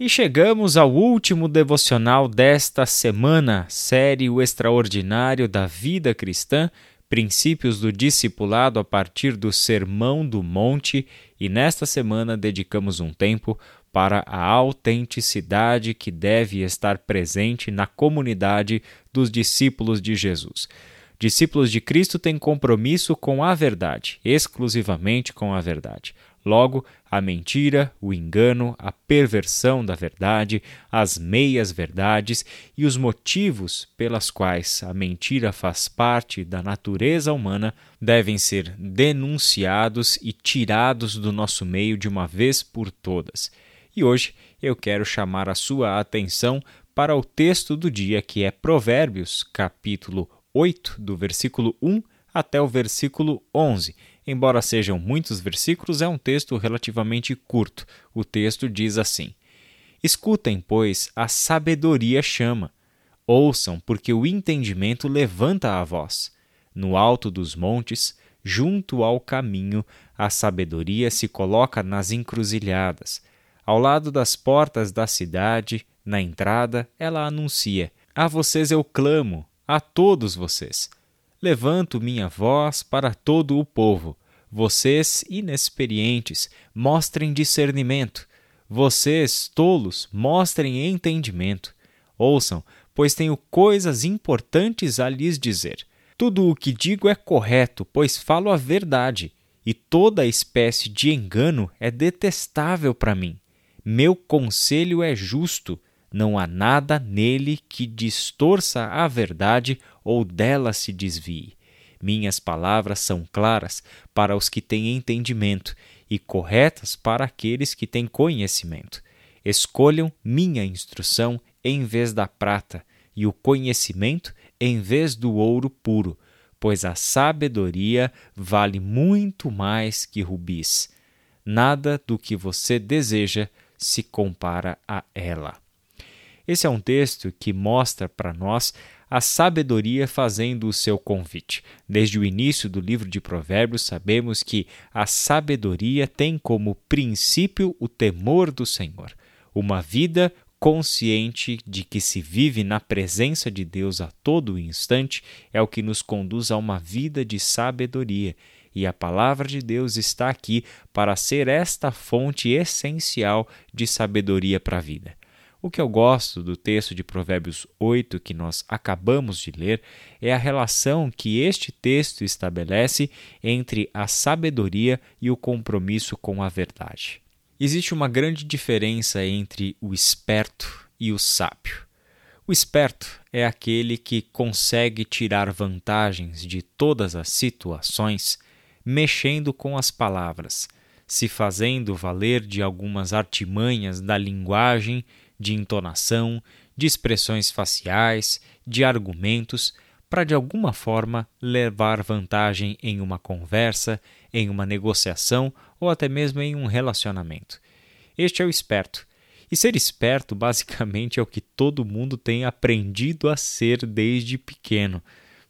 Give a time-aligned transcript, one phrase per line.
[0.00, 6.70] E chegamos ao último devocional desta semana, série O Extraordinário da Vida Cristã,
[7.08, 11.04] Princípios do Discipulado a partir do Sermão do Monte,
[11.40, 13.58] e nesta semana dedicamos um tempo
[13.92, 18.80] para a autenticidade que deve estar presente na comunidade
[19.12, 20.68] dos discípulos de Jesus.
[21.18, 26.14] Discípulos de Cristo têm compromisso com a verdade, exclusivamente com a verdade.
[26.48, 32.42] Logo, a mentira, o engano, a perversão da verdade, as meias-verdades
[32.74, 40.18] e os motivos pelas quais a mentira faz parte da natureza humana devem ser denunciados
[40.22, 43.52] e tirados do nosso meio de uma vez por todas.
[43.94, 46.62] E hoje eu quero chamar a sua atenção
[46.94, 52.02] para o texto do dia que é Provérbios, capítulo 8, do versículo 1
[52.32, 53.94] até o versículo 11
[54.30, 57.86] Embora sejam muitos versículos, é um texto relativamente curto.
[58.12, 59.32] O texto diz assim:
[60.04, 62.70] Escutem, pois, a sabedoria chama.
[63.26, 66.30] Ouçam, porque o entendimento levanta a voz.
[66.74, 69.82] No alto dos montes, junto ao caminho,
[70.16, 73.22] a sabedoria se coloca nas encruzilhadas.
[73.64, 79.80] Ao lado das portas da cidade, na entrada, ela anuncia: A vocês eu clamo, a
[79.80, 80.90] todos vocês.
[81.40, 84.17] Levanto minha voz para todo o povo.
[84.50, 88.26] Vocês, inexperientes, mostrem discernimento.
[88.68, 91.74] Vocês, tolos, mostrem entendimento.
[92.16, 95.86] Ouçam, pois tenho coisas importantes a lhes dizer.
[96.16, 99.32] Tudo o que digo é correto, pois falo a verdade,
[99.64, 103.38] e toda espécie de engano é detestável para mim.
[103.84, 105.78] Meu conselho é justo,
[106.12, 111.57] não há nada nele que distorça a verdade ou dela se desvie.
[112.02, 113.82] Minhas palavras são claras
[114.14, 115.74] para os que têm entendimento
[116.08, 119.02] e corretas para aqueles que têm conhecimento.
[119.44, 126.16] Escolham minha instrução em vez da prata e o conhecimento em vez do ouro puro,
[126.60, 130.90] pois a sabedoria vale muito mais que rubis.
[131.44, 135.56] Nada do que você deseja se compara a ela.
[136.46, 138.72] Esse é um texto que mostra para nós
[139.10, 141.62] a sabedoria fazendo o seu convite.
[141.88, 147.88] Desde o início do livro de Provérbios, sabemos que a sabedoria tem como princípio o
[147.88, 149.12] temor do Senhor.
[149.54, 155.62] Uma vida consciente de que se vive na presença de Deus a todo instante é
[155.62, 158.34] o que nos conduz a uma vida de sabedoria.
[158.74, 164.78] E a palavra de Deus está aqui para ser esta fonte essencial de sabedoria para
[164.78, 165.17] a vida.
[165.68, 169.82] O que eu gosto do texto de Provérbios 8 que nós acabamos de ler
[170.18, 173.10] é a relação que este texto estabelece
[173.44, 177.20] entre a sabedoria e o compromisso com a verdade.
[177.60, 181.86] Existe uma grande diferença entre o esperto e o sábio.
[182.46, 188.38] O esperto é aquele que consegue tirar vantagens de todas as situações
[188.82, 190.66] mexendo com as palavras,
[191.06, 195.04] se fazendo valer de algumas artimanhas da linguagem
[195.38, 196.42] de entonação,
[196.76, 199.74] de expressões faciais, de argumentos,
[200.08, 204.00] para de alguma forma levar vantagem em uma conversa,
[204.32, 207.60] em uma negociação ou até mesmo em um relacionamento.
[208.16, 209.06] Este é o esperto.
[209.50, 215.02] E ser esperto, basicamente, é o que todo mundo tem aprendido a ser desde pequeno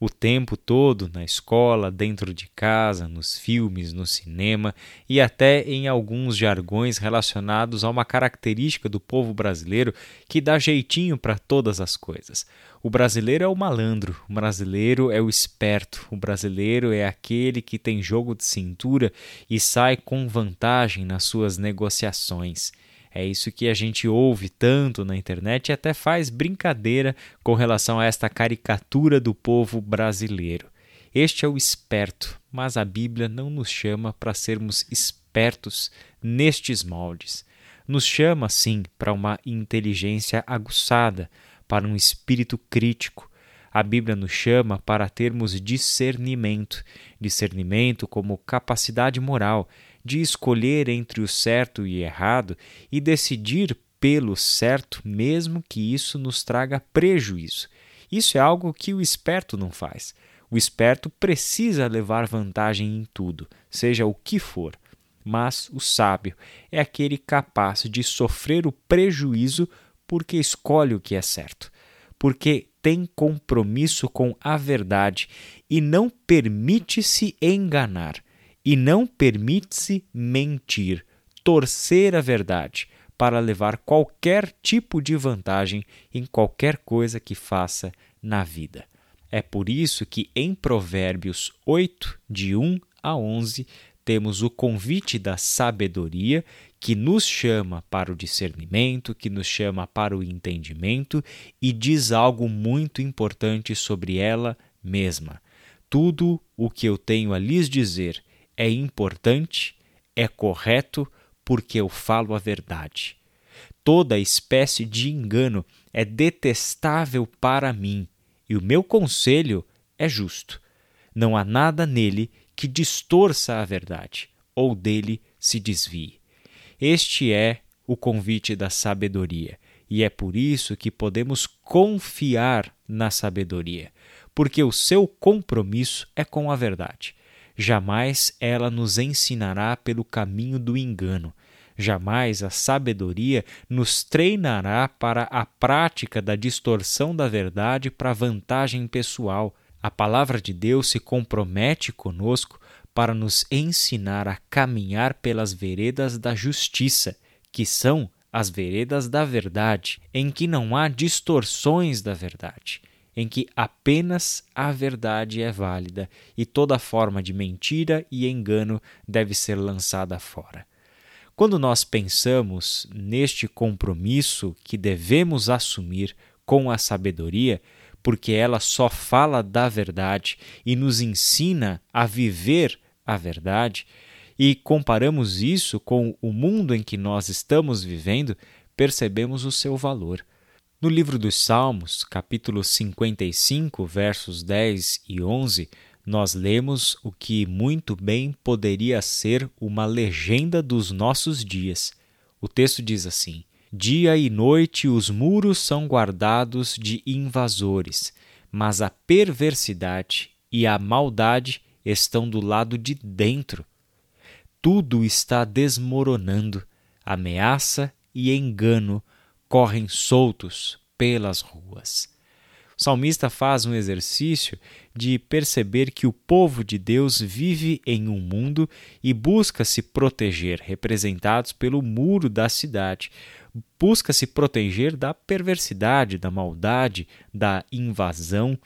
[0.00, 4.74] o tempo todo na escola, dentro de casa, nos filmes, no cinema
[5.06, 9.92] e até em alguns jargões relacionados a uma característica do povo brasileiro
[10.26, 12.46] que dá jeitinho para todas as coisas.
[12.82, 17.78] O brasileiro é o malandro, o brasileiro é o esperto, o brasileiro é aquele que
[17.78, 19.12] tem jogo de cintura
[19.50, 22.72] e sai com vantagem nas suas negociações.
[23.12, 27.98] É isso que a gente ouve tanto na internet e até faz brincadeira com relação
[27.98, 30.68] a esta caricatura do povo brasileiro.
[31.12, 35.90] Este é o esperto, mas a Bíblia não nos chama para sermos espertos
[36.22, 37.44] nestes moldes.
[37.86, 41.28] Nos chama, sim, para uma inteligência aguçada,
[41.66, 43.28] para um espírito crítico.
[43.72, 46.84] A Bíblia nos chama para termos discernimento
[47.20, 49.68] discernimento como capacidade moral
[50.04, 52.56] de escolher entre o certo e errado
[52.90, 57.68] e decidir pelo certo, mesmo que isso nos traga prejuízo.
[58.10, 60.14] Isso é algo que o esperto não faz.
[60.50, 64.74] O esperto precisa levar vantagem em tudo, seja o que for.
[65.22, 66.34] Mas o sábio
[66.72, 69.68] é aquele capaz de sofrer o prejuízo
[70.06, 71.70] porque escolhe o que é certo,
[72.18, 75.28] porque tem compromisso com a verdade
[75.68, 78.24] e não permite-se enganar
[78.64, 81.04] e não permite-se mentir,
[81.42, 87.92] torcer a verdade, para levar qualquer tipo de vantagem em qualquer coisa que faça
[88.22, 88.86] na vida.
[89.30, 93.66] É por isso que em Provérbios 8, de 1 a 11,
[94.04, 96.44] temos o convite da sabedoria
[96.80, 101.22] que nos chama para o discernimento, que nos chama para o entendimento
[101.60, 105.40] e diz algo muito importante sobre ela mesma.
[105.88, 108.22] Tudo o que eu tenho a lhes dizer
[108.56, 109.76] é importante,
[110.14, 111.10] é correto,
[111.44, 113.16] porque eu falo a verdade.
[113.82, 118.06] Toda espécie de engano é detestável para mim,
[118.48, 119.64] e o meu conselho
[119.98, 120.60] é justo.
[121.14, 126.20] Não há nada nele que distorça a verdade, ou dele se desvie.
[126.80, 129.58] Este é o convite da sabedoria,
[129.88, 133.92] e é por isso que podemos confiar na sabedoria,
[134.34, 137.14] porque o seu compromisso é com a verdade.
[137.62, 141.30] Jamais ela nos ensinará pelo caminho do engano.
[141.76, 149.54] Jamais a sabedoria nos treinará para a prática da distorção da verdade para vantagem pessoal.
[149.82, 152.58] A palavra de Deus se compromete conosco
[152.94, 157.14] para nos ensinar a caminhar pelas veredas da justiça,
[157.52, 162.80] que são as veredas da verdade, em que não há distorções da verdade
[163.16, 169.34] em que apenas a verdade é válida e toda forma de mentira e engano deve
[169.34, 170.66] ser lançada fora.
[171.34, 176.14] Quando nós pensamos neste compromisso que devemos assumir
[176.44, 177.62] com a sabedoria,
[178.02, 183.86] porque ela só fala da verdade e nos ensina a viver a verdade,
[184.38, 188.36] e comparamos isso com o mundo em que nós estamos vivendo,
[188.76, 190.24] percebemos o seu valor.
[190.82, 195.68] No livro dos Salmos, capítulo 55, versos 10 e 11,
[196.06, 201.92] nós lemos o que muito bem poderia ser uma legenda dos nossos dias.
[202.40, 208.14] O texto diz assim: Dia e noite os muros são guardados de invasores,
[208.50, 213.66] mas a perversidade e a maldade estão do lado de dentro.
[214.62, 216.66] Tudo está desmoronando,
[217.04, 219.02] ameaça e engano
[219.50, 222.08] correm soltos pelas ruas.
[222.78, 224.56] O salmista faz um exercício
[224.96, 228.70] de perceber que o povo de Deus vive em um mundo
[229.02, 233.10] e busca se proteger, representados pelo muro da cidade.
[233.78, 238.56] Busca se proteger da perversidade, da maldade, da invasão,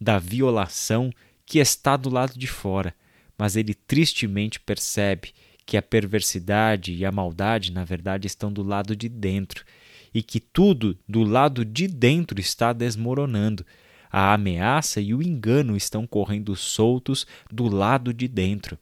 [0.00, 1.12] da violação
[1.46, 2.92] que está do lado de fora.
[3.38, 5.30] Mas ele tristemente percebe
[5.64, 9.64] que a perversidade e a maldade, na verdade, estão do lado de dentro
[10.14, 13.64] e que tudo do lado de dentro está desmoronando.
[14.10, 18.78] A ameaça e o engano estão correndo soltos do lado de dentro.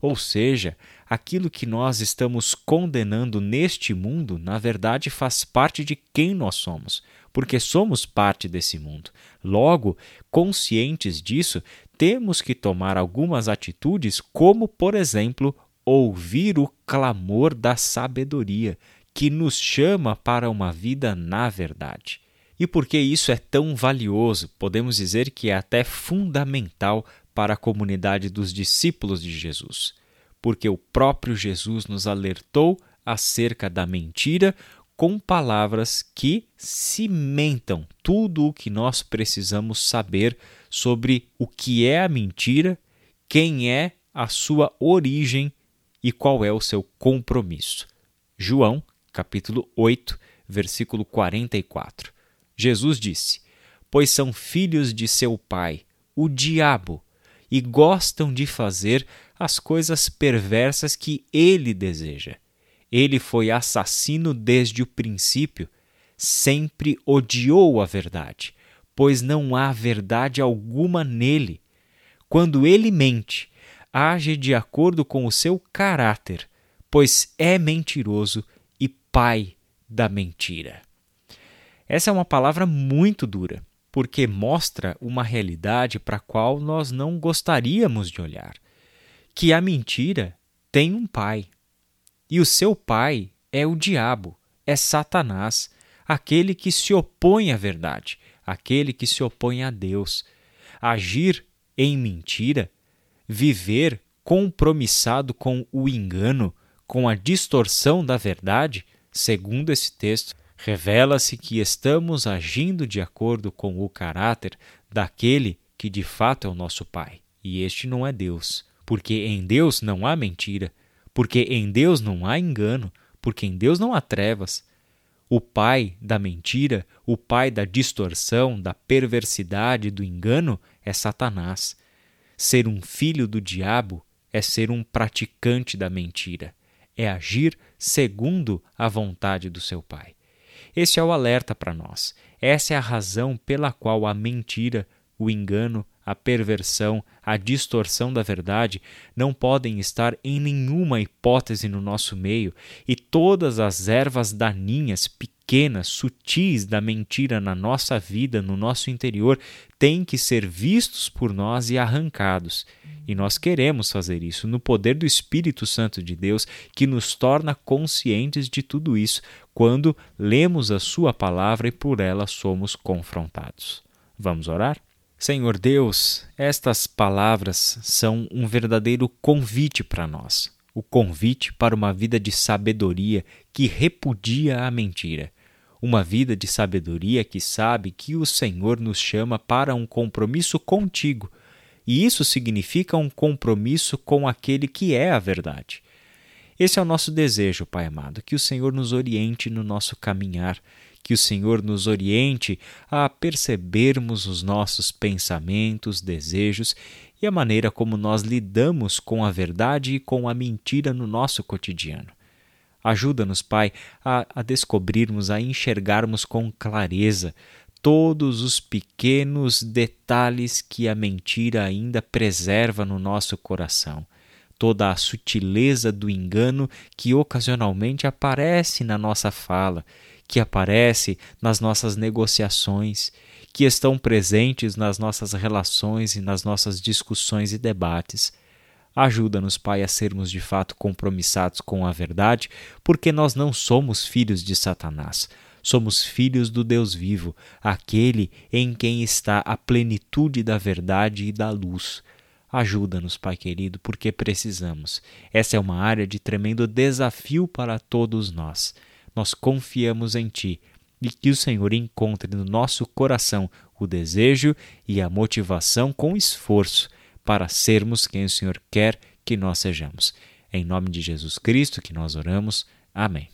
[0.00, 0.76] Ou seja,
[1.08, 7.04] aquilo que nós estamos condenando neste mundo, na verdade, faz parte de quem nós somos,
[7.32, 9.10] porque somos parte desse mundo.
[9.44, 9.96] Logo,
[10.28, 11.62] conscientes disso,
[11.96, 15.54] temos que tomar algumas atitudes, como, por exemplo,
[15.84, 18.76] ouvir o clamor da sabedoria,
[19.14, 22.20] que nos chama para uma vida na verdade.
[22.58, 27.04] E porque isso é tão valioso, podemos dizer que é até fundamental
[27.34, 29.94] para a comunidade dos discípulos de Jesus,
[30.40, 34.54] porque o próprio Jesus nos alertou acerca da mentira
[34.96, 40.38] com palavras que cimentam tudo o que nós precisamos saber
[40.70, 42.78] sobre o que é a mentira,
[43.28, 45.52] quem é a sua origem
[46.02, 47.88] e qual é o seu compromisso.
[48.36, 52.12] João capítulo 8, versículo 44.
[52.56, 53.40] Jesus disse:
[53.90, 55.82] Pois são filhos de seu pai,
[56.16, 57.02] o diabo,
[57.50, 59.06] e gostam de fazer
[59.38, 62.36] as coisas perversas que ele deseja.
[62.90, 65.68] Ele foi assassino desde o princípio,
[66.16, 68.54] sempre odiou a verdade,
[68.94, 71.60] pois não há verdade alguma nele.
[72.28, 73.50] Quando ele mente,
[73.92, 76.48] age de acordo com o seu caráter,
[76.90, 78.44] pois é mentiroso
[79.12, 79.54] pai
[79.86, 80.80] da mentira.
[81.86, 87.18] Essa é uma palavra muito dura, porque mostra uma realidade para a qual nós não
[87.18, 88.54] gostaríamos de olhar:
[89.34, 90.34] que a mentira
[90.72, 91.46] tem um pai.
[92.30, 95.68] E o seu pai é o diabo, é Satanás,
[96.08, 100.24] aquele que se opõe à verdade, aquele que se opõe a Deus.
[100.80, 101.44] Agir
[101.76, 102.70] em mentira,
[103.28, 106.54] viver compromissado com o engano,
[106.86, 113.78] com a distorção da verdade, Segundo esse texto, revela-se que estamos agindo de acordo com
[113.84, 114.58] o caráter
[114.90, 117.20] daquele que de fato é o nosso Pai.
[117.44, 120.72] E este não é Deus, porque em Deus não há mentira,
[121.12, 122.90] porque em Deus não há engano,
[123.20, 124.64] porque em Deus não há trevas.
[125.28, 131.76] O pai da mentira, o pai da distorção, da perversidade, do engano é Satanás.
[132.36, 136.54] Ser um filho do diabo é ser um praticante da mentira,
[136.96, 140.14] é agir segundo a vontade do seu pai.
[140.74, 142.14] Este é o alerta para nós.
[142.40, 144.86] Essa é a razão pela qual a mentira,
[145.18, 148.82] o engano, a perversão, a distorção da verdade
[149.14, 152.52] não podem estar em nenhuma hipótese no nosso meio,
[152.86, 155.41] e todas as ervas daninhas, pequenas,
[155.84, 159.38] sutis da mentira na nossa vida, no nosso interior,
[159.78, 162.66] têm que ser vistos por nós e arrancados.
[163.06, 167.54] E nós queremos fazer isso no poder do Espírito Santo de Deus, que nos torna
[167.54, 169.20] conscientes de tudo isso
[169.52, 173.82] quando lemos a Sua palavra e por ela somos confrontados.
[174.18, 174.78] Vamos orar?
[175.18, 182.18] Senhor Deus, estas palavras são um verdadeiro convite para nós, o convite para uma vida
[182.18, 185.30] de sabedoria que repudia a mentira,
[185.82, 191.30] uma vida de sabedoria que sabe que o Senhor nos chama para um compromisso contigo,
[191.84, 195.82] e isso significa um compromisso com aquele que é a verdade.
[196.56, 200.62] Esse é o nosso desejo, Pai amado, que o Senhor nos oriente no nosso caminhar
[201.02, 202.58] que o Senhor nos oriente
[202.90, 206.76] a percebermos os nossos pensamentos, desejos
[207.20, 211.42] e a maneira como nós lidamos com a verdade e com a mentira no nosso
[211.42, 212.08] cotidiano.
[212.82, 213.72] Ajuda-nos, Pai,
[214.04, 217.34] a, a descobrirmos, a enxergarmos com clareza
[217.80, 224.06] todos os pequenos detalhes que a mentira ainda preserva no nosso coração,
[224.56, 229.84] toda a sutileza do engano que ocasionalmente aparece na nossa fala
[230.32, 233.12] que aparece nas nossas negociações,
[233.52, 238.32] que estão presentes nas nossas relações e nas nossas discussões e debates.
[238.94, 242.48] Ajuda-nos, Pai, a sermos de fato compromissados com a verdade,
[242.84, 245.28] porque nós não somos filhos de Satanás.
[245.62, 251.50] Somos filhos do Deus vivo, aquele em quem está a plenitude da verdade e da
[251.50, 252.02] luz.
[252.50, 255.00] Ajuda-nos, Pai querido, porque precisamos.
[255.32, 258.74] Essa é uma área de tremendo desafio para todos nós
[259.14, 260.60] nós confiamos em Ti
[261.00, 264.54] e que o Senhor encontre no nosso coração o desejo
[264.86, 266.88] e a motivação com esforço
[267.24, 270.14] para sermos quem o Senhor quer que nós sejamos.
[270.52, 272.66] Em nome de Jesus Cristo que nós oramos.
[272.94, 273.30] Amém.